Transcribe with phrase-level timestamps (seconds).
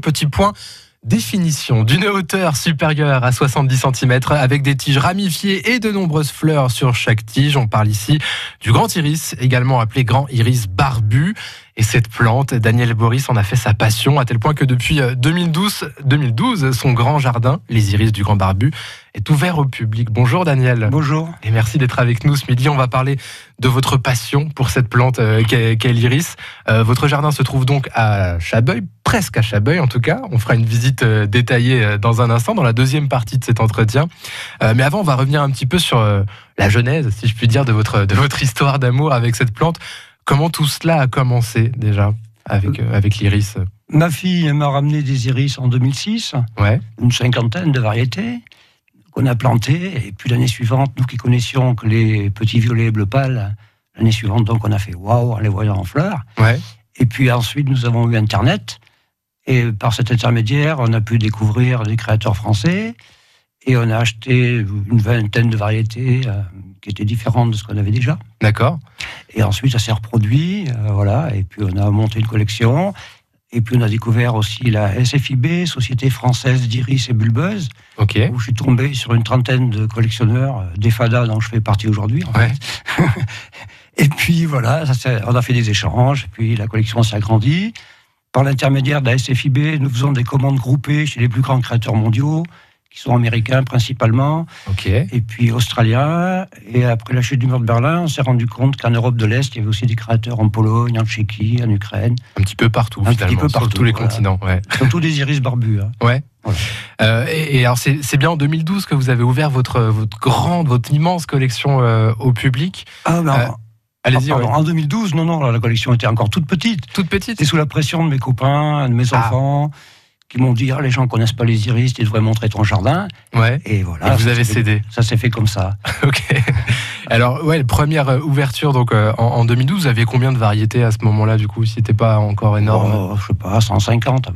[0.00, 0.52] Petit point
[1.04, 6.70] définition d'une hauteur supérieure à 70 cm avec des tiges ramifiées et de nombreuses fleurs
[6.70, 7.56] sur chaque tige.
[7.56, 8.18] On parle ici
[8.60, 11.34] du grand iris, également appelé grand iris barbu.
[11.76, 15.00] Et cette plante, Daniel Boris en a fait sa passion, à tel point que depuis
[15.16, 18.70] 2012, euh, 2012 son grand jardin, les iris du Grand Barbu,
[19.12, 20.08] est ouvert au public.
[20.10, 20.88] Bonjour Daniel.
[20.90, 21.28] Bonjour.
[21.42, 22.68] Et merci d'être avec nous ce midi.
[22.68, 23.18] On va parler
[23.58, 26.36] de votre passion pour cette plante euh, qu'est l'iris.
[26.68, 30.22] Euh, votre jardin se trouve donc à Chabeuil, presque à Chabeuil en tout cas.
[30.32, 34.08] On fera une visite détaillée dans un instant, dans la deuxième partie de cet entretien.
[34.62, 35.98] mais avant, on va revenir un petit peu sur
[36.58, 39.78] la genèse, si je puis dire, de votre, de votre histoire d'amour avec cette plante.
[40.24, 42.14] Comment tout cela a commencé déjà
[42.46, 43.56] avec, euh, avec l'iris
[43.90, 46.80] Ma fille m'a ramené des iris en 2006, ouais.
[47.00, 48.40] une cinquantaine de variétés
[49.12, 50.06] qu'on a plantées.
[50.06, 53.54] Et puis l'année suivante, nous qui connaissions que les petits violets bleu pâle,
[53.96, 56.22] l'année suivante, donc on a fait waouh en les voyant en fleurs.
[56.38, 56.58] Ouais.
[56.96, 58.78] Et puis ensuite, nous avons eu Internet.
[59.46, 62.94] Et par cet intermédiaire, on a pu découvrir des créateurs français.
[63.66, 66.42] Et on a acheté une vingtaine de variétés euh,
[66.82, 68.18] qui étaient différentes de ce qu'on avait déjà.
[68.42, 68.78] D'accord.
[69.34, 71.34] Et ensuite, ça s'est reproduit, euh, voilà.
[71.34, 72.92] Et puis, on a monté une collection.
[73.52, 78.18] Et puis, on a découvert aussi la SFIB, Société française d'iris et bulbeuse, Ok.
[78.32, 81.60] où je suis tombé sur une trentaine de collectionneurs, euh, des FADA dont je fais
[81.60, 82.22] partie aujourd'hui.
[82.24, 82.50] en Ouais.
[82.50, 83.02] fait.
[84.04, 86.24] et puis, voilà, ça on a fait des échanges.
[86.24, 87.72] Et puis, la collection s'est agrandie.
[88.34, 91.94] Par l'intermédiaire de la SFIB, nous faisons des commandes groupées chez les plus grands créateurs
[91.94, 92.42] mondiaux,
[92.90, 94.46] qui sont américains principalement
[94.86, 96.46] et puis australien.
[96.72, 99.24] Et après la chute du mur de Berlin, on s'est rendu compte qu'en Europe de
[99.26, 102.56] l'Est, il y avait aussi des créateurs en Pologne, en Tchéquie, en Ukraine, Un petit
[102.56, 104.08] peu partout, Un petit peu sur partout, tous les voilà.
[104.08, 104.38] continents.
[104.42, 104.60] Ouais.
[104.78, 105.80] surtout des iris barbus.
[105.80, 105.92] hein.
[106.04, 106.22] Ouais.
[106.42, 106.58] Voilà.
[107.02, 110.18] Euh, et, et alors, c'est c'est bien en 2012 que vous avez ouvert votre, votre
[110.18, 112.84] grande, votre immense collection euh, au public.
[113.04, 113.46] Ah, ben, Euh,
[114.04, 114.44] Allez-y, ah, ouais.
[114.44, 116.86] En 2012, non, non, la collection était encore toute petite.
[116.92, 117.30] toute petite.
[117.38, 119.18] C'était sous la pression de mes copains, de mes Ah.
[119.28, 119.70] enfants,
[120.28, 123.08] qui m'ont dit ah, les gens connaissent pas les iris, tu devrais montrer ton jardin.
[123.34, 123.60] Ouais.
[123.64, 124.14] Et Et voilà.
[124.14, 124.82] vous ça avez fait- cédé.
[124.90, 125.76] Ça s'est fait comme ça.
[126.02, 126.22] Ok.
[127.08, 130.82] Alors, ouais, première euh, ouverture donc euh, en, en 2012, vous aviez combien de variétés
[130.82, 132.92] à ce moment-là, du coup, si c'était pas encore énorme?
[132.94, 134.28] Oh, je sais pas, 150.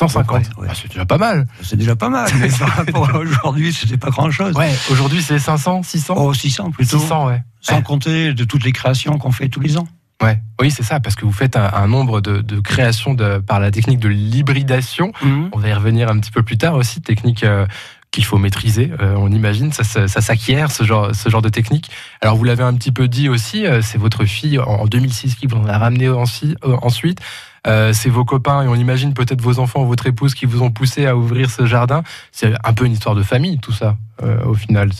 [0.00, 0.08] Ben.
[0.08, 0.36] 150.
[0.36, 0.68] ouais, ouais.
[0.70, 1.46] Ah, c'est déjà pas mal.
[1.62, 4.54] C'est déjà pas mal, mais par rapport à aujourd'hui, c'était pas grand-chose.
[4.54, 4.72] Ouais.
[4.90, 6.14] Aujourd'hui, c'est 500, 600.
[6.16, 6.98] Oh, 600 plutôt.
[6.98, 7.42] 600, ouais.
[7.60, 9.86] Sans compter de toutes les créations qu'on fait tous les ans.
[10.22, 10.40] Ouais.
[10.60, 13.60] Oui, c'est ça, parce que vous faites un, un nombre de, de créations de, par
[13.60, 15.12] la technique de l'hybridation.
[15.22, 15.50] Mhm.
[15.52, 17.66] On va y revenir un petit peu plus tard aussi, technique euh,
[18.10, 21.90] qu'il faut maîtriser, euh, on imagine, ça, ça s'acquiert, ce genre, ce genre de technique.
[22.20, 25.34] Alors vous l'avez un petit peu dit aussi, euh, c'est votre fille en, en 2006
[25.36, 27.20] qui vous en a ramené ensuite.
[27.68, 30.62] Euh, c'est vos copains et on imagine peut-être vos enfants ou votre épouse qui vous
[30.62, 32.02] ont poussé à ouvrir ce jardin.
[32.32, 34.90] C'est un peu une histoire de famille, tout ça, euh, au final.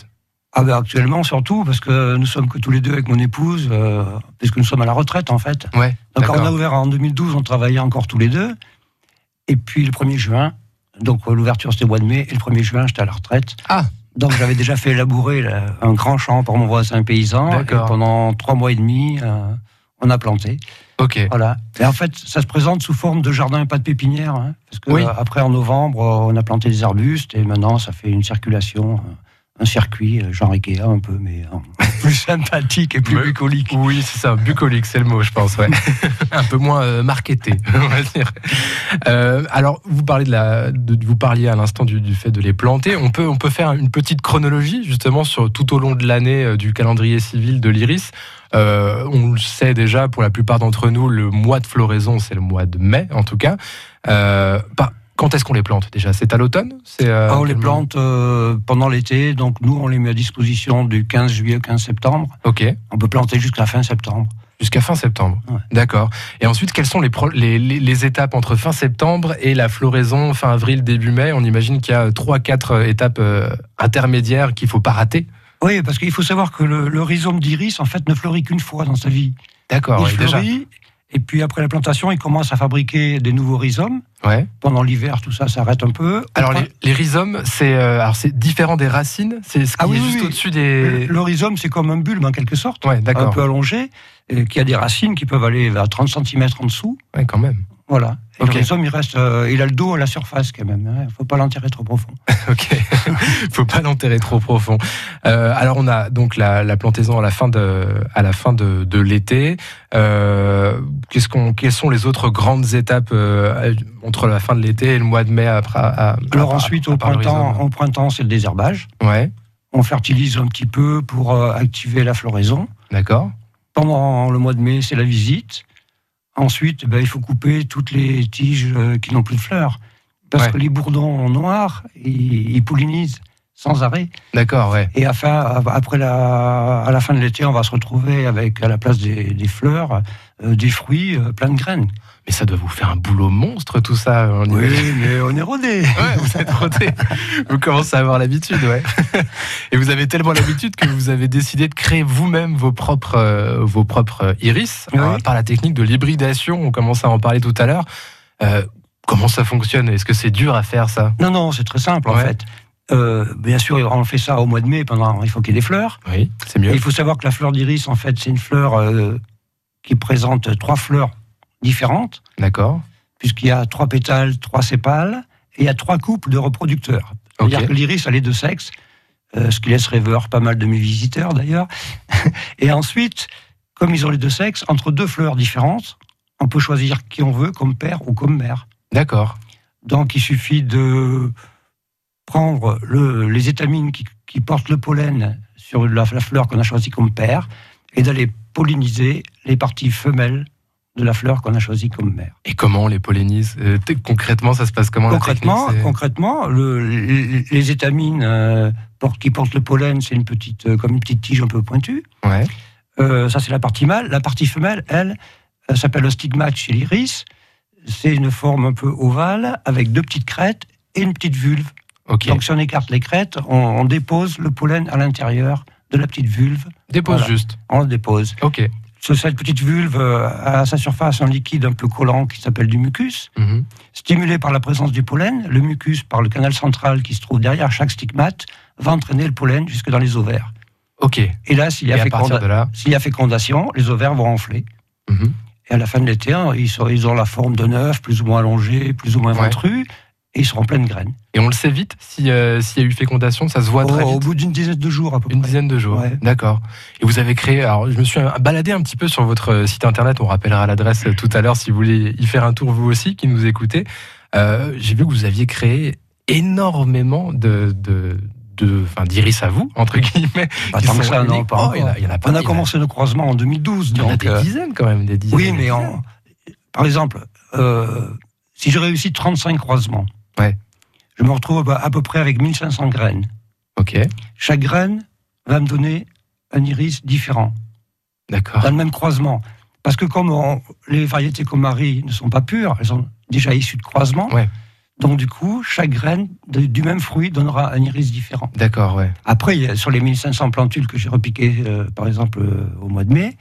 [0.53, 3.69] Ah ben actuellement surtout parce que nous sommes que tous les deux avec mon épouse,
[3.71, 4.03] euh,
[4.39, 5.67] puisque nous sommes à la retraite en fait.
[5.75, 8.55] Ouais, Donc on a ouvert en 2012, on travaillait encore tous les deux.
[9.47, 10.53] Et puis le 1er juin,
[11.01, 13.11] donc euh, l'ouverture c'était au mois de mai, et le 1er juin j'étais à la
[13.11, 13.55] retraite.
[13.67, 13.85] Ah.
[14.15, 17.61] Donc j'avais déjà fait labourer là, un grand champ pour mon voisin paysan.
[17.61, 19.53] Et pendant trois mois et demi, euh,
[20.01, 20.57] on a planté.
[20.99, 21.27] Ok.
[21.29, 21.57] Voilà.
[21.79, 24.35] Et en fait, ça se présente sous forme de jardin et pas de pépinière.
[24.35, 25.03] hein, parce que Oui.
[25.03, 28.99] euh, après, en novembre, on a planté des arbustes et maintenant, ça fait une circulation,
[29.61, 33.69] un circuit, euh, genre Ikea un peu, mais euh, plus sympathique et plus bucolique.
[33.73, 35.67] Oui, c'est ça, bucolique, c'est le mot, je pense, ouais.
[36.31, 38.31] un peu moins euh, marketé, on va dire.
[39.07, 42.41] Euh, alors, vous parlez de la, de- vous parliez à l'instant du, du fait de
[42.41, 42.95] les planter.
[42.95, 46.43] On peut, on peut faire une petite chronologie justement sur tout au long de l'année
[46.43, 48.11] euh, du calendrier civil de l'iris.
[48.55, 52.35] Euh, on le sait déjà pour la plupart d'entre nous, le mois de floraison, c'est
[52.35, 53.57] le mois de mai, en tout cas.
[54.07, 54.59] Euh,
[55.15, 56.13] quand est-ce qu'on les plante déjà?
[56.13, 56.73] C'est à l'automne?
[57.01, 57.95] Euh, Ah, on les plante
[58.65, 62.27] pendant l'été, donc nous, on les met à disposition du 15 juillet au 15 septembre.
[62.45, 62.63] Ok.
[62.91, 64.29] On peut planter jusqu'à fin septembre.
[64.61, 65.39] Jusqu'à fin septembre.
[65.49, 65.59] Ouais.
[65.71, 66.09] D'accord.
[66.41, 69.69] Et ensuite, quelles sont les, pro- les, les- les étapes entre fin septembre et la
[69.69, 71.31] floraison fin avril, début mai?
[71.33, 75.27] On imagine qu'il y a trois, quatre euh, étapes euh, intermédiaires qu'il faut pas rater.
[75.63, 78.59] Oui, parce qu'il faut savoir que le, le rhizome d'iris, en fait, ne fleurit qu'une
[78.59, 79.33] fois dans sa vie.
[79.69, 80.39] D'accord, il oui, déjà.
[80.39, 80.67] fleurit,
[81.11, 84.01] et puis après la plantation, il commence à fabriquer des nouveaux rhizomes.
[84.23, 84.47] Ouais.
[84.61, 86.23] Pendant l'hiver, tout ça s'arrête un peu.
[86.35, 89.97] Alors, les, les rhizomes, c'est euh, c'est différent des racines C'est ce qui Ah oui,
[89.97, 90.25] est juste oui.
[90.27, 91.07] au-dessus des.
[91.07, 93.89] le rhizome, c'est comme un bulbe en quelque sorte, Ouais, un peu allongé,
[94.49, 96.97] qui a des racines qui peuvent aller vers 30 cm en dessous.
[97.17, 97.57] Ouais, quand même.
[97.89, 98.17] Voilà.
[98.39, 98.53] Et Ok.
[98.53, 100.87] le rhizome, il reste, euh, il a le dos à la surface quand même.
[101.01, 102.13] Il ne faut pas l'enterrer trop profond.
[102.49, 102.69] Ok.
[103.51, 104.77] faut pas l'enterrer trop profond.
[105.25, 108.53] Euh, alors, on a donc la, la plantaison à la fin de, à la fin
[108.53, 109.57] de, de l'été.
[109.95, 113.13] Euh, qu'est-ce qu'on, quelles sont les autres grandes étapes
[114.03, 116.87] entre la fin de l'été et le mois de mai après à- Alors à- ensuite,
[116.87, 118.87] au printemps, rhizome au printemps, c'est le désherbage.
[119.03, 119.31] Ouais,
[119.73, 122.67] On fertilise un petit peu pour activer la floraison.
[122.91, 123.31] d'accord.
[123.73, 125.63] Pendant le mois de mai, c'est la visite.
[126.39, 129.79] Ensuite, ben, il faut couper toutes les tiges euh, qui n'ont plus de fleurs.
[130.29, 130.51] Parce Ouais.
[130.51, 133.19] que les bourdons noirs, ils, ils pollinisent
[133.55, 134.07] sans arrêt.
[134.33, 134.87] D'accord, ouais.
[134.95, 138.77] Et après la, à la fin de l'été, on va se retrouver avec, à la
[138.77, 140.01] place des, des fleurs,
[140.43, 141.87] euh, des fruits euh, plein de graines.
[142.29, 144.29] Mais ça doit vous faire un boulot monstre, tout ça.
[144.31, 144.97] on imagine.
[144.99, 145.81] mais on est rodés.
[145.99, 146.89] Ouais, vous êtes rodé.
[147.49, 148.83] Vous commencez à avoir l'habitude, ouais.
[149.71, 153.57] Et vous avez tellement l'habitude que vous avez décidé de créer vous-même vos propres, euh,
[153.65, 154.99] vos propres iris Oui.
[154.99, 156.61] euh, par la technique de l'hybridation.
[156.61, 157.85] On commence à en parler tout à l'heure.
[158.43, 158.61] Euh,
[159.07, 159.89] comment ça fonctionne?
[159.89, 161.15] Est-ce que c'est dur à faire ça?
[161.19, 162.41] Non, non, c'est très simple en fait.
[162.91, 165.57] Euh, bien sûr, on fait ça au mois de mai, pendant, il faut qu'il y
[165.57, 165.99] ait des fleurs.
[166.11, 166.73] Oui, c'est Et mieux.
[166.75, 169.17] il faut savoir que la fleur d'iris, en fait, c'est une fleur euh,
[169.81, 171.09] qui présente trois fleurs
[171.61, 172.81] différentes, D'accord.
[173.19, 175.23] puisqu'il y a trois pétales, trois sépales,
[175.55, 177.13] et il y a trois couples de reproducteurs.
[177.39, 177.49] Ok.
[177.49, 178.71] C'est-à-dire que l'iris a les deux sexes,
[179.35, 181.67] euh, ce qui laisse rêveur pas mal de mes visiteurs d'ailleurs.
[182.59, 183.27] et ensuite,
[183.75, 185.97] comme ils ont les deux sexes, entre deux fleurs différentes,
[186.39, 188.67] on peut choisir qui on veut comme père ou comme mère.
[188.93, 189.37] D'accord.
[189.83, 191.31] Donc il suffit de
[192.25, 196.63] prendre le- les étamines qui, qui portent le pollen sur la, la fleur qu'on a
[196.63, 197.49] choisie comme père
[197.95, 200.45] et d'aller polliniser les parties femelles
[200.95, 202.33] de la fleur qu'on a choisie comme mère.
[202.45, 206.47] Et comment on les pollinise Euh, Concrètement, ça se passe comment la Concrètement, c'est- concrètement
[206.47, 210.91] le- les, les étamines euh, portent- qui portent le pollen, c'est une petite, euh, comme
[210.93, 212.03] une petite tige un peu pointue.
[212.25, 212.45] Ouais.
[213.29, 214.09] Ça, c'est la partie mâle.
[214.09, 215.15] La partie femelle, elle,
[215.69, 217.23] elle s'appelle le stigmate chez l'iris.
[217.87, 220.63] C'est une forme un peu ovale avec deux petites crêtes
[220.95, 221.71] et une petite vulve.
[222.27, 226.07] Donc, si on écarte les crêtes, on, on dépose le pollen à l'intérieur de la
[226.07, 226.65] petite vulve.
[226.91, 227.27] Dépose voilà.
[227.31, 227.57] juste.
[227.69, 228.35] On le dépose.
[228.41, 228.69] Ok.
[229.01, 232.41] Ce- Cette petite vulve euh, a à sa surface un liquide un peu collant qui
[232.41, 233.31] s'appelle du mucus.
[233.37, 233.63] Mhm.
[233.93, 237.39] Stimulé par la présence du pollen, le mucus, par le canal central qui se trouve
[237.39, 238.45] derrière chaque stigmate,
[238.77, 240.51] va entraîner le pollen jusque dans les ovaires.
[241.01, 241.17] Ok.
[241.47, 242.69] Et là, s'il y, a féconda- là.
[242.85, 244.65] y fécondation, les ovaires vont enfler.
[245.09, 245.33] Mhm.
[245.69, 248.01] Et à la fin de l'été, hein, ils, sont- ils ont la forme de neuf,
[248.01, 249.43] plus ou moins allongé, plus ou moins Ouais.
[249.43, 249.87] ventru,
[250.39, 251.13] et ils seront pleins de graines.
[251.33, 254.03] Et on le sait vite euh, s'il y a eu fécondation, ça se voit très
[254.03, 254.15] Oh, vite.
[254.15, 255.47] au bout d'une dizaine de jours à peu Une près.
[255.47, 255.99] dizaine de jours.
[255.99, 256.17] Ouais.
[256.21, 256.61] D'accord.
[257.01, 257.61] Et vous avez créé.
[257.63, 260.21] Alors, je me suis baladé un petit peu sur votre euh, site internet.
[260.21, 262.85] On rappellera l'adresse euh, tout à l'heure si vous voulez y faire un tour vous
[262.89, 263.83] aussi qui nous écoutez.
[264.35, 267.73] Euh, J'ai vu que vous aviez créé énormément de.
[267.75, 268.17] de
[268.83, 270.49] enfin, d'iris à vous, entre guillemets.
[270.71, 271.75] Pas qui sont ça, non, pas Oh, encore.
[271.75, 272.29] il y en a- il y en a pas.
[272.29, 273.91] On y a en commencé nos croisements en 2012.
[273.95, 275.37] il y en a des euh, dizaines quand même, des dizaines.
[275.37, 276.01] oui, mais en-
[276.73, 278.09] par exemple, euh,
[278.53, 280.05] si je réussis 35 croisements,
[280.39, 280.57] Ouais.
[281.17, 283.27] je me retrouve à peu près avec 1500 graines.
[283.77, 283.97] Ok,
[284.35, 285.05] Chaque graine
[285.45, 286.05] va me donner
[286.51, 287.53] un iris différent,
[288.29, 288.61] d'accord.
[288.61, 289.41] dans le même croisement.
[289.83, 293.53] Parce que comme on- les variétés comme Marie ne sont pas pures, elles sont déjà
[293.53, 294.29] issues de croisements.
[294.33, 294.49] Ouais.
[294.99, 298.51] Donc du coup, chaque graine de- du même fruit donnera un iris différent.
[298.55, 299.11] D'accord, ouais.
[299.23, 303.13] Après, sur les 1500 plantules que j'ai repiquées, euh, par exemple, euh, au mois de
[303.13, 303.37] mai,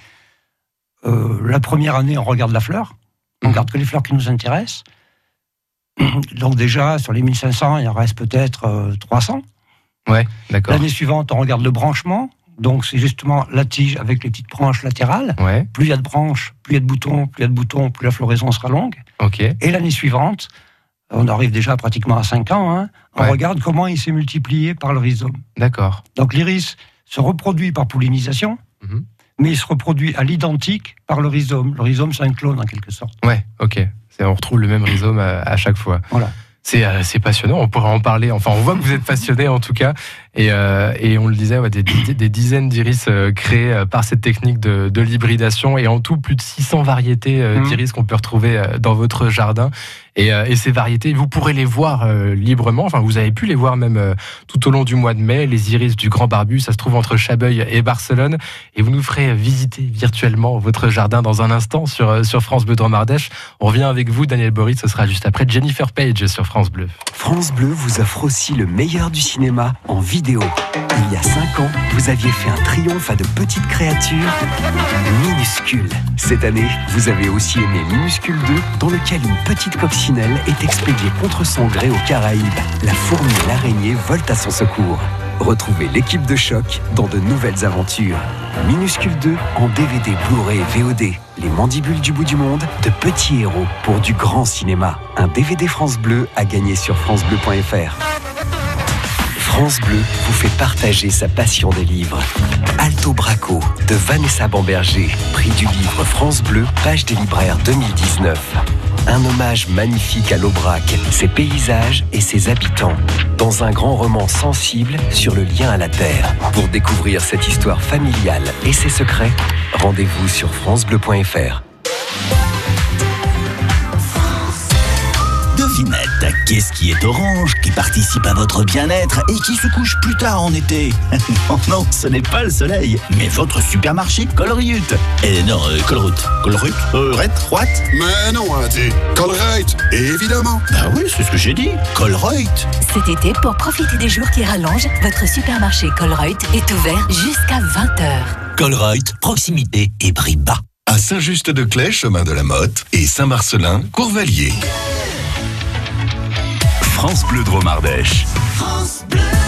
[1.04, 2.94] euh, la première année, on regarde la fleur.
[3.42, 3.52] On Mhm.
[3.52, 4.84] regarde que les fleurs qui nous intéressent.
[6.36, 9.42] Donc déjà, sur les 1500, il en reste peut-être euh, 300.
[10.08, 10.74] Ouais, d'accord.
[10.74, 12.30] L'année suivante, on regarde le branchement.
[12.58, 15.36] Donc c'est justement la tige avec les petites branches latérales.
[15.38, 17.42] Ouais, Plus il y a de branches, plus il y a de boutons, plus il
[17.42, 18.96] y a de boutons, plus la floraison sera longue.
[19.20, 19.40] ok.
[19.60, 20.48] Et l'année suivante,
[21.10, 23.30] on arrive déjà pratiquement à 5 ans, hein, on Ouais.
[23.30, 25.36] regarde comment il s'est multiplié par le rhizome.
[25.56, 26.02] D'accord.
[26.16, 29.04] Donc l'iris se reproduit par pollinisation, Mhm.
[29.38, 31.74] mais il se reproduit à l'identique par le rhizome.
[31.76, 33.14] Le rhizome, c'est un clone en quelque sorte.
[33.24, 33.86] Ouais, ok.
[34.20, 36.00] On retrouve le même rhizome à, à chaque fois.
[36.10, 36.30] Voilà.
[36.64, 38.30] C'est euh, c'est passionnant, on pourra en parler.
[38.30, 39.94] Enfin, on voit que vous êtes passionné en tout cas.
[40.34, 43.86] Et, euh, et on le disait, ouais, des, des- des dizaines d'iris euh, créés euh,
[43.86, 45.78] par cette technique de, de l'hybridation.
[45.78, 47.68] Et en tout, plus de 600 variétés euh, Mhm.
[47.68, 49.70] d'iris qu'on peut retrouver euh, dans votre jardin.
[50.18, 52.84] Et, euh, et ces variétés, vous pourrez les voir euh, librement.
[52.84, 54.14] Enfin, vous avez pu les voir même euh,
[54.48, 55.46] tout au long du mois de mai.
[55.46, 58.36] Les iris du Grand Barbu, ça se trouve entre Chabeuil et Barcelone.
[58.74, 62.74] Et vous nous ferez visiter virtuellement votre jardin dans un instant sur, sur France Bleu
[62.74, 63.30] Dromardèche.
[63.60, 64.80] On revient avec vous, Daniel Boris.
[64.80, 66.88] Ce sera juste après Jennifer Page sur France Bleu.
[67.14, 70.40] France Bleu vous offre aussi le meilleur du cinéma en vidéo.
[71.06, 74.16] Il y a 5 ans, vous aviez fait un triomphe à de petites créatures
[75.22, 75.88] minuscules.
[76.16, 81.10] Cette année, vous avez aussi aimé Minuscule 2, dans lequel une petite coccinelle est expédiée
[81.20, 82.42] contre son gré aux Caraïbes.
[82.82, 84.98] La fourmi et l'araignée volent à son secours.
[85.38, 88.16] Retrouvez l'équipe de choc dans de nouvelles aventures.
[88.66, 91.14] Minuscule 2 en DVD, Blu-ray VOD.
[91.38, 94.98] Les mandibules du bout du monde, de petits héros pour du grand cinéma.
[95.16, 97.96] Un DVD France Bleu à gagner sur francebleu.fr.
[99.36, 102.20] France Bleu vous fait partager sa passion des livres.
[102.78, 108.87] Alto Braco de Vanessa Bamberger, prix du livre France Bleu, page des libraires 2019.
[109.08, 112.96] Un hommage magnifique à l'Aubrac, ses paysages et ses habitants,
[113.38, 116.34] dans un grand roman sensible sur le lien à la terre.
[116.52, 119.32] Pour découvrir cette histoire familiale et ses secrets,
[119.72, 121.67] rendez-vous sur francebleu.fr.
[126.48, 130.42] Qu'est-ce qui est orange, qui participe à votre bien-être et qui se couche plus tard
[130.42, 130.94] en été
[131.50, 134.82] Non, non, ce n'est pas le soleil, mais votre supermarché Colruyt.
[135.24, 136.14] Eh non, euh, Colruyt.
[136.42, 137.14] Colruyt euh,
[137.50, 138.88] Roite Mais non, Andy.
[139.14, 140.62] Colruyt, évidemment.
[140.70, 141.68] Bah oui, c'est ce que j'ai dit.
[141.94, 142.48] Colruyt.
[142.94, 148.56] Cet été, pour profiter des jours qui rallongent, votre supermarché Colruyt est ouvert jusqu'à 20h.
[148.56, 150.60] Colruyt, proximité et prix bas.
[150.86, 154.54] À Saint-Just-de-Clé, chemin de la Motte, et Saint-Marcelin, Courvalier.
[156.98, 158.26] France Bleu Dromardèche.
[158.84, 159.47] See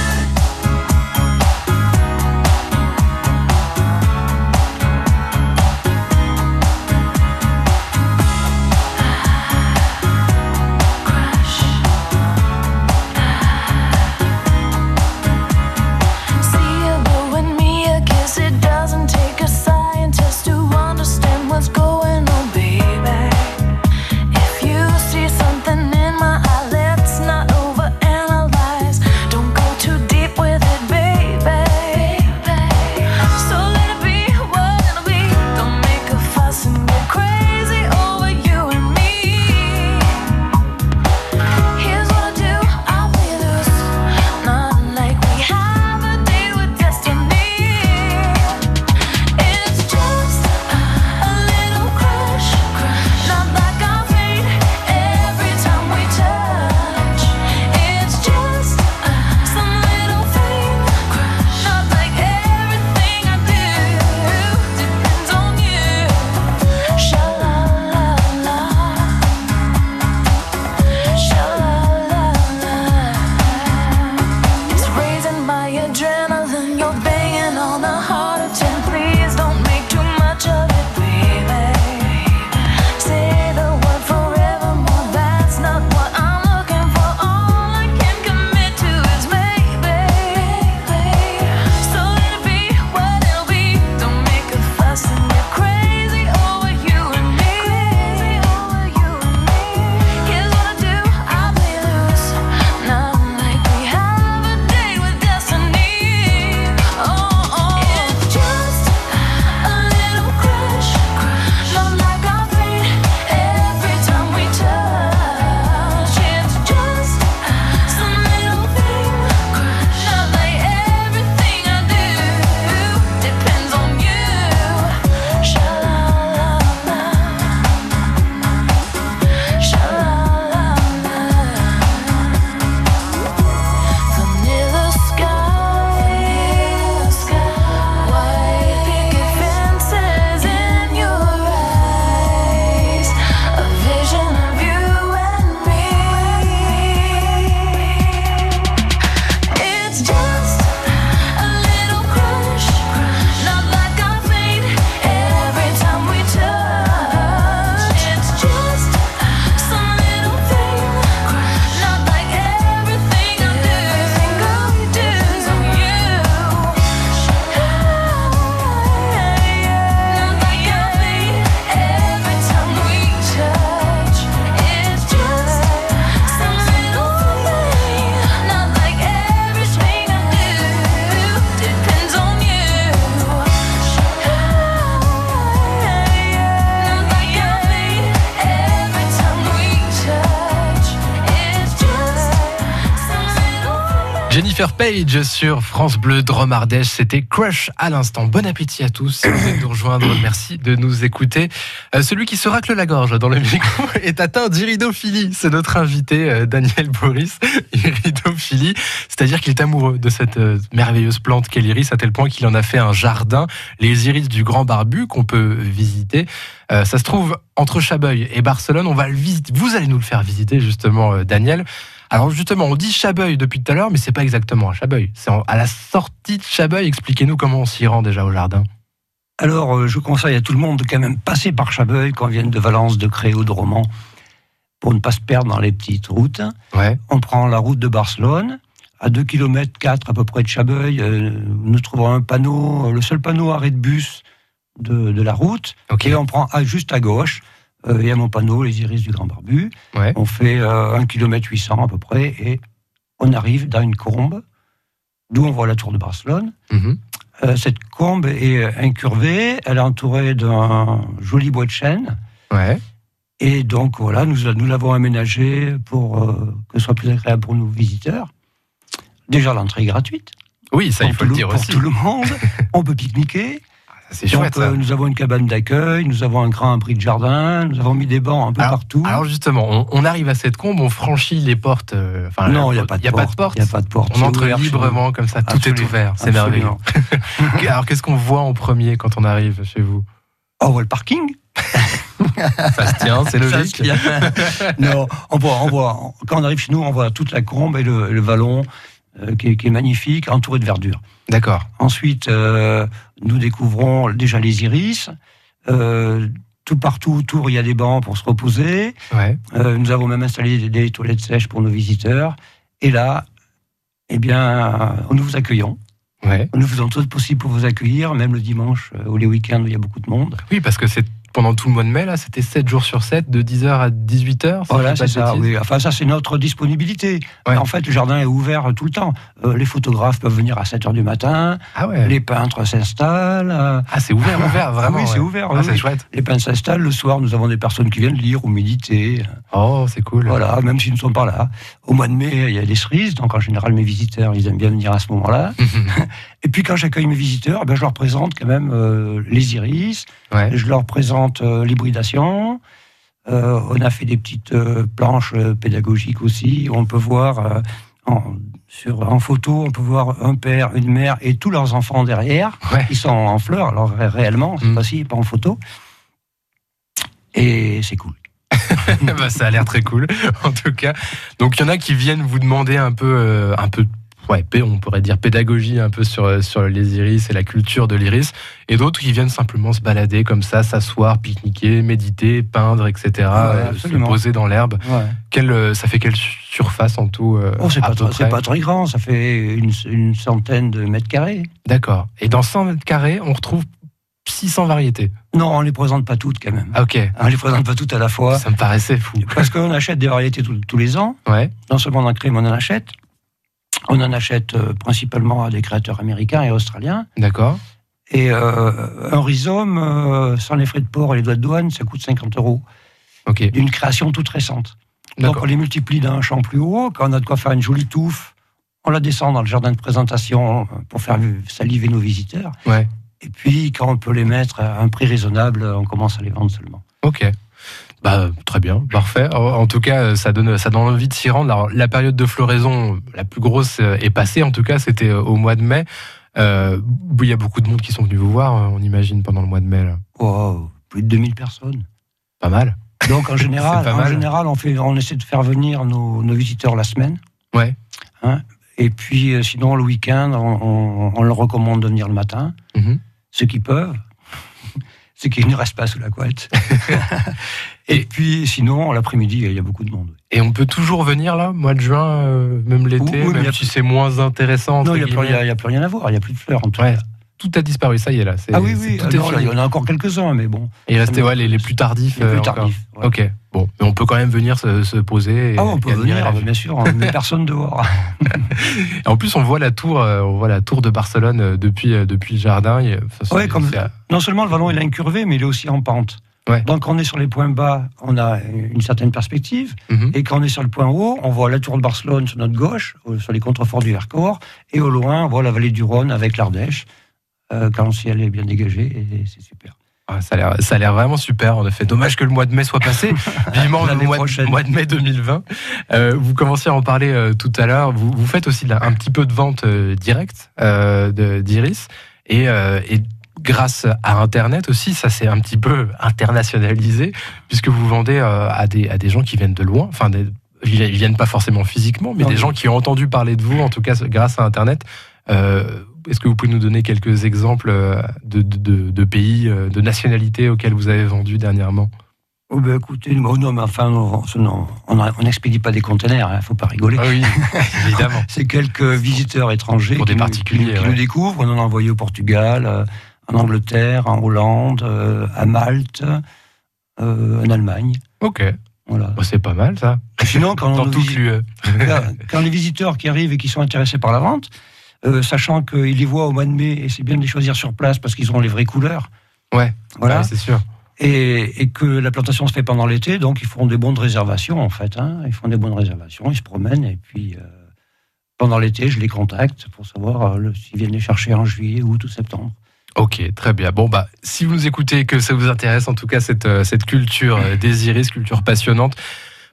[194.91, 198.27] Page sur France Bleu Dromardèche, c'était Crush à l'instant.
[198.27, 199.21] Bon appétit à tous.
[199.21, 201.49] Si vous venez de nous rejoindre, merci de nous écouter.
[201.95, 205.31] Euh, celui qui se racle la gorge dans le micro est atteint d'iridophilie.
[205.33, 207.39] C'est notre invité euh, Daniel Boris.
[207.73, 208.75] Iridophilie,
[209.09, 212.45] c'est-à-dire qu'il est amoureux de cette euh, merveilleuse plante qu'est l'iris à tel point qu'il
[212.49, 213.47] en a fait un jardin,
[213.79, 216.27] les iris du Grand Barbu qu'on peut visiter.
[216.69, 218.87] Ça se trouve entre Chabeuil et Barcelone.
[218.87, 219.53] On va le visiter.
[219.53, 221.65] Vous allez nous le faire visiter justement, Daniel.
[222.11, 225.11] Alors justement, on dit Chabeuil depuis tout à l'heure, mais c'est pas exactement à Chabeuil.
[225.15, 226.87] C'est à la sortie de Chabeuil.
[226.89, 228.65] Expliquez-nous comment on s'y rend déjà au jardin.
[229.39, 232.27] Alors, euh, je conseille à tout le monde de quand même passer par Chabeuil quand
[232.27, 233.87] on vient de Valence, de Cré ou de Romans,
[234.81, 236.43] pour ne pas se perdre dans les petites routes.
[236.75, 236.99] Ouais.
[237.11, 238.59] On prend la route de Barcelone.
[238.99, 243.01] À 2 km 4 à peu près de Chabeuil, nous trouvons un panneau, euh, le
[243.01, 244.23] seul panneau arrêt de bus
[244.79, 245.75] de, de la route.
[246.11, 247.41] Et on prend à- juste à gauche,
[247.89, 249.71] il y a mon panneau, les iris du Grand Barbu.
[249.95, 250.13] Ouais.
[250.17, 252.61] On fait euh, 1 km 800 à peu près et
[253.19, 254.43] on arrive dans une combe,
[255.31, 256.53] d'où on voit la tour de Barcelone.
[256.71, 256.99] Mhm.
[257.43, 262.19] Euh, cette combe est incurvée, elle est entourée d'un joli bois de chêne.
[262.53, 262.79] Ouais.
[263.41, 267.55] Et donc voilà, nous, nous l'avons aménagé pour euh, que ce soit plus agréable pour
[267.55, 268.29] nos visiteurs.
[269.31, 270.33] Déjà, l'entrée est gratuite.
[270.73, 271.69] Oui, ça, il pour faut le dire pour aussi.
[271.73, 272.27] tout le monde.
[272.75, 273.63] On peut pique-niquer.
[274.13, 277.65] C'est chouette, euh, nous avons une cabane d'accueil, nous avons un grand abri de jardin,
[277.67, 279.03] nous avons mis des bancs un peu Alors- partout.
[279.07, 281.93] Alors justement, on, on arrive à cette combe, on franchit les portes.
[281.93, 283.25] euh, non, il n'y a pas de a porte.
[283.25, 283.57] pas de porte.
[283.59, 284.13] Il n'y a pas de porte.
[284.17, 286.67] On entre librement comme ça, tout est ouvert, c'est merveilleux.
[287.69, 290.05] Alors qu'est-ce qu'on voit en premier quand on arrive chez vous?
[290.63, 291.35] Oh, on voit le parking.
[292.77, 293.83] Ça se tient, c'est logique.
[294.79, 297.77] non, on voit, on voit, quand on arrive chez nous, on voit toute la combe
[297.77, 298.63] et le, le vallon
[299.23, 301.01] euh, qui, est, qui est magnifique, entouré de verdure.
[301.29, 301.63] D'accord.
[301.79, 302.87] Ensuite, euh,
[303.23, 305.11] nous découvrons déjà les iris.
[305.69, 306.29] Euh,
[306.65, 308.95] tout partout autour, il y a des bancs pour se reposer.
[309.13, 309.39] Ouais.
[309.55, 312.37] Euh, nous avons même installé des, des toilettes sèches pour nos visiteurs.
[312.81, 313.27] Et là,
[314.09, 315.79] eh bien, nous vous accueillons.
[316.25, 316.49] Ouais.
[316.55, 319.63] Nous faisons tout le possible pour vous accueillir, même le dimanche euh, ou les week-ends
[319.63, 320.37] où il y a beaucoup de monde.
[320.51, 323.03] Oui, parce que c'est pendant tout le mois de mai, là, c'était 7 jours sur
[323.03, 324.63] 7, de 10h à 18h.
[324.69, 325.35] Voilà, c'est ça.
[325.37, 325.57] Oui.
[325.59, 327.21] Enfin, ça, c'est notre disponibilité.
[327.47, 327.57] Ouais.
[327.57, 329.13] En fait, le jardin est ouvert tout le temps.
[329.45, 331.59] Euh, les photographes peuvent venir à 7 h du matin.
[331.75, 332.09] Ah ouais.
[332.09, 333.51] Les peintres s'installent.
[333.51, 334.99] euh, Ah, c'est ouvert, ouvert, vraiment.
[334.99, 335.49] oui, c'est ouvert.
[335.53, 335.77] Ah, oui.
[335.79, 336.07] chouette.
[336.13, 336.81] Les peintres s'installent.
[336.83, 339.23] Le soir, nous avons des personnes qui viennent lire ou méditer.
[339.53, 340.27] Oh, c'est cool.
[340.29, 341.49] Voilà, même s'ils ne sont pas là.
[341.87, 343.15] Au mois de mai, il y a des cerises.
[343.15, 345.53] Donc, en général, mes visiteurs, ils aiment bien venir à ce moment-là.
[346.43, 350.07] Et puis, quand j'accueille mes visiteurs, ben, je leur présente quand même euh, les iris.
[350.33, 350.51] ouais.
[350.57, 352.61] Je leur présente euh, l'hybridation.
[353.29, 354.55] Euh, on a fait des petites
[354.97, 356.69] planches pédagogiques aussi.
[356.71, 357.63] où On peut voir
[358.07, 362.05] en, sur, en photo, on peut voir un père, une mère et tous leurs enfants
[362.05, 362.59] derrière.
[362.73, 362.87] Ouais.
[362.89, 364.75] Ils sont en fleurs, alors ré- réellement, c'est Mm.
[364.75, 365.59] pas si, pas en photo.
[367.35, 368.15] Et c'est cool.
[369.19, 370.07] Bah, ça a l'air très cool,
[370.43, 370.95] en tout cas.
[371.39, 373.87] Donc, il y en a qui viennent vous demander un peu, euh, un peu,
[374.31, 377.89] ouais, on pourrait dire pédagogie un peu sur, euh, sur les iris et la culture
[377.89, 378.33] de l'iris,
[378.69, 383.73] et d'autres qui viennent simplement se balader comme ça, s'asseoir, pique-niquer, méditer, peindre, etc., euh,
[383.75, 384.79] se poser dans l'herbe.
[385.31, 388.99] Quelle, euh, ça fait quelle surface en tout euh, Oh, c'est pas, très grand, ça
[388.99, 391.43] fait une, une centaine de mètres carrés.
[391.67, 392.09] D'accord.
[392.21, 393.65] Et dans 100 mètres carrés, on retrouve
[394.29, 395.11] 600 variétés.
[395.35, 396.69] Non, on les présente pas toutes quand même.
[396.75, 396.99] Ah, ok.
[397.21, 398.39] On les présente pas toutes à la fois.
[398.39, 399.19] Ça me paraissait fou.
[399.35, 401.17] Parce qu'on achète des variétés tous- tous les ans.
[401.29, 402.89] Ouais, non seulement on en crée, mais on en achète.
[403.89, 407.07] On en achète euh, principalement à des créateurs américains et australiens.
[407.17, 407.59] d'accord.
[408.13, 411.71] Et euh, un rhizome, euh, sans les frais de port et les droits de douane,
[411.71, 412.61] ça coûte 50 euros.
[413.27, 413.49] Ok.
[413.53, 414.77] D'une création toute récente.
[415.19, 416.91] Donc on les multiplie d'un champ plus haut.
[416.91, 418.35] Quand on a de quoi faire une jolie touffe,
[418.85, 422.51] on la descend dans le jardin de présentation pour faire saliver nos visiteurs.
[422.67, 422.89] Ouais.
[423.21, 426.31] Et puis, quand on peut les mettre à un prix raisonnable, on commence à les
[426.31, 426.83] vendre seulement.
[427.03, 427.31] Ok.
[428.03, 429.29] Bah, très bien, parfait.
[429.35, 431.53] En tout cas, euh, ça donne, ça donne envie de s'y rendre.
[431.53, 435.09] Alors, la période de floraison la plus grosse euh, est passée, en tout cas, c'était
[435.11, 435.85] euh, au mois de mai.
[436.39, 436.81] Euh,
[437.21, 439.43] il y a beaucoup de monde qui sont venus vous voir, euh, on imagine, pendant
[439.43, 439.85] le mois de mai.
[439.85, 439.99] Là.
[440.19, 441.85] Oh, plus de 2000 personnes.
[442.41, 442.77] Pas mal.
[443.09, 446.77] Donc en général, en général on, fait, on essaie de faire venir nos, nos visiteurs
[446.77, 447.19] la semaine.
[447.55, 447.75] Ouais.
[448.23, 448.41] Hein,
[448.79, 452.99] et puis sinon le week-end, on, on- on leur recommande de venir le matin, Mhm.
[453.31, 453.95] ceux qui peuvent.
[455.23, 456.49] Ceux qui ne restent pas sous la couette.
[457.89, 460.11] et puis sinon, l'après-midi, il y a beaucoup de monde.
[460.31, 463.53] Et on peut toujours venir là, mois de juin, euh, même l'été, Oui, même a
[463.53, 464.83] si c'est moins intéressant.
[464.83, 466.17] non, il n'y a, plus rien- il y a plus rien à voir, il n'y
[466.17, 467.03] a plus de fleurs en tout Ouais, cas.
[467.37, 468.37] tout a disparu, ça y est là.
[468.39, 470.33] c'est- Ah oui, c'est- oui, tout ah non, là, il y en a encore quelques-uns,
[470.33, 470.71] mais bon.
[470.89, 472.19] Et il restait ouais, les, les plus tardifs.
[472.19, 473.05] Les plus euh, tardifs, ouais.
[473.07, 475.55] Ok, bon, mais on peut quand même venir se, se poser.
[475.55, 477.83] Et, Ah, on peut venir, bien sûr, on ne met personne dehors.
[479.07, 481.95] En plus, on voit la tour, euh, on voit la tour de Barcelone euh, depuis,
[481.95, 482.79] euh, depuis le jardin.
[483.07, 483.71] Enfin, Ouais, comme-
[484.11, 486.19] Non seulement le vallon il est incurvé, mais il est aussi en pente.
[486.49, 486.63] Ouais.
[486.63, 489.75] Donc on est sur les points bas, on a une certaine perspective.
[489.91, 490.11] Mhm.
[490.15, 492.39] Et quand on est sur le point haut, on voit la tour de Barcelone sur
[492.39, 494.41] notre gauche, au- sur les contreforts du Vercors.
[494.73, 496.87] Et au loin, on voit la vallée du Rhône avec l'Ardèche,
[497.53, 498.83] euh, quand le ciel est bien dégagé.
[498.83, 499.77] Et c'est super.
[500.11, 501.57] Ah, ça a l'air- vraiment super.
[501.59, 503.13] En effet, dommage que le mois de mai soit passé.
[503.55, 504.49] Vivement le mois, de- prochaine.
[504.49, 505.43] mois de mai 2020.
[505.93, 507.93] Euh, vous commenciez à en parler euh, tout à l'heure.
[507.93, 510.51] Vous, vous faites aussi la- un petit peu de vente euh, directe
[511.43, 511.89] d'Iris.
[512.27, 513.03] Et, et
[513.41, 517.13] grâce à Internet aussi, ça s'est un petit peu internationalisé,
[517.49, 519.87] puisque vous vendez à, des, à des gens qui viennent de loin.
[519.89, 520.27] Enfin, des-
[520.65, 523.59] ils viennent pas forcément physiquement, mais Non, des gens qui ont entendu parler de vous,
[523.61, 524.83] en tout cas grâce à Internet.
[525.31, 529.81] Euh, Est-ce que vous pouvez nous donner quelques exemples euh, de, de- pays, euh, de
[529.81, 531.91] nationalités auxquels vous avez vendu dernièrement?
[532.53, 534.23] Oh ben écoutez, oh non, mais enfin, on
[534.89, 536.97] on n'expédie pas des conteneurs, il faut pas rigoler.
[536.99, 537.23] Ah oui,
[537.87, 538.23] évidemment.
[538.29, 540.89] C'est quelques visiteurs étrangers Pour des qui, nous- particuliers, qui nous- qui ouais.
[540.89, 541.37] nous découvrent.
[541.41, 542.85] On en a envoyé au Portugal, euh,
[543.29, 544.83] en Angleterre, en Hollande,
[545.37, 546.03] à Malte,
[547.01, 547.93] euh, en Allemagne.
[548.21, 548.43] Ok,
[548.89, 549.07] Voilà.
[549.09, 550.01] Bon, c'est pas mal ça.
[550.25, 551.41] Sinon, quand, Dans nos toute visi- l'UE.
[551.87, 554.51] quand- quand les visiteurs qui arrivent et qui sont intéressés par la vente,
[555.07, 557.57] euh, sachant qu'ils les voient au mois de mai, et c'est bien de les choisir
[557.57, 559.11] sur place parce qu'ils auront les vraies couleurs.
[559.55, 560.19] Ouais, Voilà.
[560.19, 560.61] ouais, c'est sûr.
[560.99, 564.01] et, et que la plantation se fait pendant l'été, donc ils font des bons de
[564.01, 564.97] réservation en fait.
[564.99, 565.23] hein.
[565.27, 567.43] Ils font des bonnes réservations, ils se promènent et puis euh,
[568.39, 572.03] pendant l'été, je les contacte pour savoir euh, s'ils viennent les chercher en juillet, août
[572.05, 572.53] ou septembre.
[572.97, 573.71] Ok, très bien.
[573.71, 576.49] Bon, bah, si vous nous écoutez et que ça vous intéresse, en tout cas, cette,
[576.65, 578.97] cette culture des iris, culture passionnante,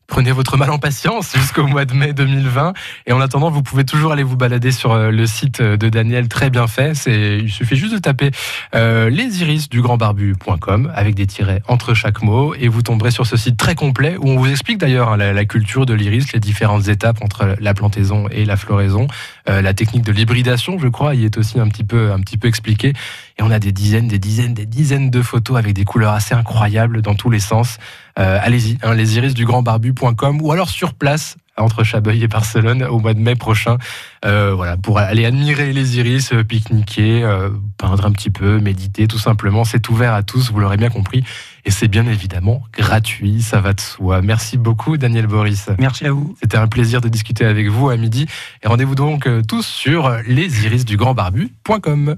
[0.08, 2.74] prenez votre mal en patience jusqu'au mois de mai 2020.
[3.06, 6.28] Et en attendant, vous pouvez toujours aller vous balader sur euh, le site de Daniel,
[6.28, 6.96] très bien fait.
[6.96, 8.32] C'est, il suffit juste de taper
[8.74, 13.12] euh, les iris du grand barbu.com avec des tirets entre chaque mot et vous tomberez
[13.12, 16.34] sur ce site très complet où on vous explique d'ailleurs hein, la, culture de l'iris,
[16.34, 19.08] les différentes étapes entre la plantaison et la floraison,
[19.50, 22.38] Euh, la technique de l'hybridation, je crois, y est aussi un petit peu, un petit
[22.38, 22.90] peu expliqué.
[23.38, 26.34] Et on a des dizaines, des dizaines, des dizaines de photos avec des couleurs assez
[26.36, 27.78] incroyables dans tous les sens.
[28.20, 32.28] Euh, Allez-y, hein, les iris du grand barbu.com ou alors sur place entre Chabeuil et
[32.28, 33.78] Barcelone au mois de mai prochain.
[34.26, 39.08] Euh, voilà, pour aller admirer les iris, euh, pique-niquer, euh, peindre un petit peu, méditer,
[39.08, 39.64] tout simplement.
[39.64, 41.24] C'est ouvert à tous, vous l'aurez bien compris.
[41.66, 44.22] Et c'est bien évidemment gratuit, ça va de soi.
[44.22, 45.70] Merci beaucoup, Daniel Boris.
[45.80, 46.36] Merci à vous.
[46.42, 48.28] C'était un plaisir de discuter avec vous à midi.
[48.64, 52.18] Et rendez-vous donc tous sur lesirisdugrandbarbu.com.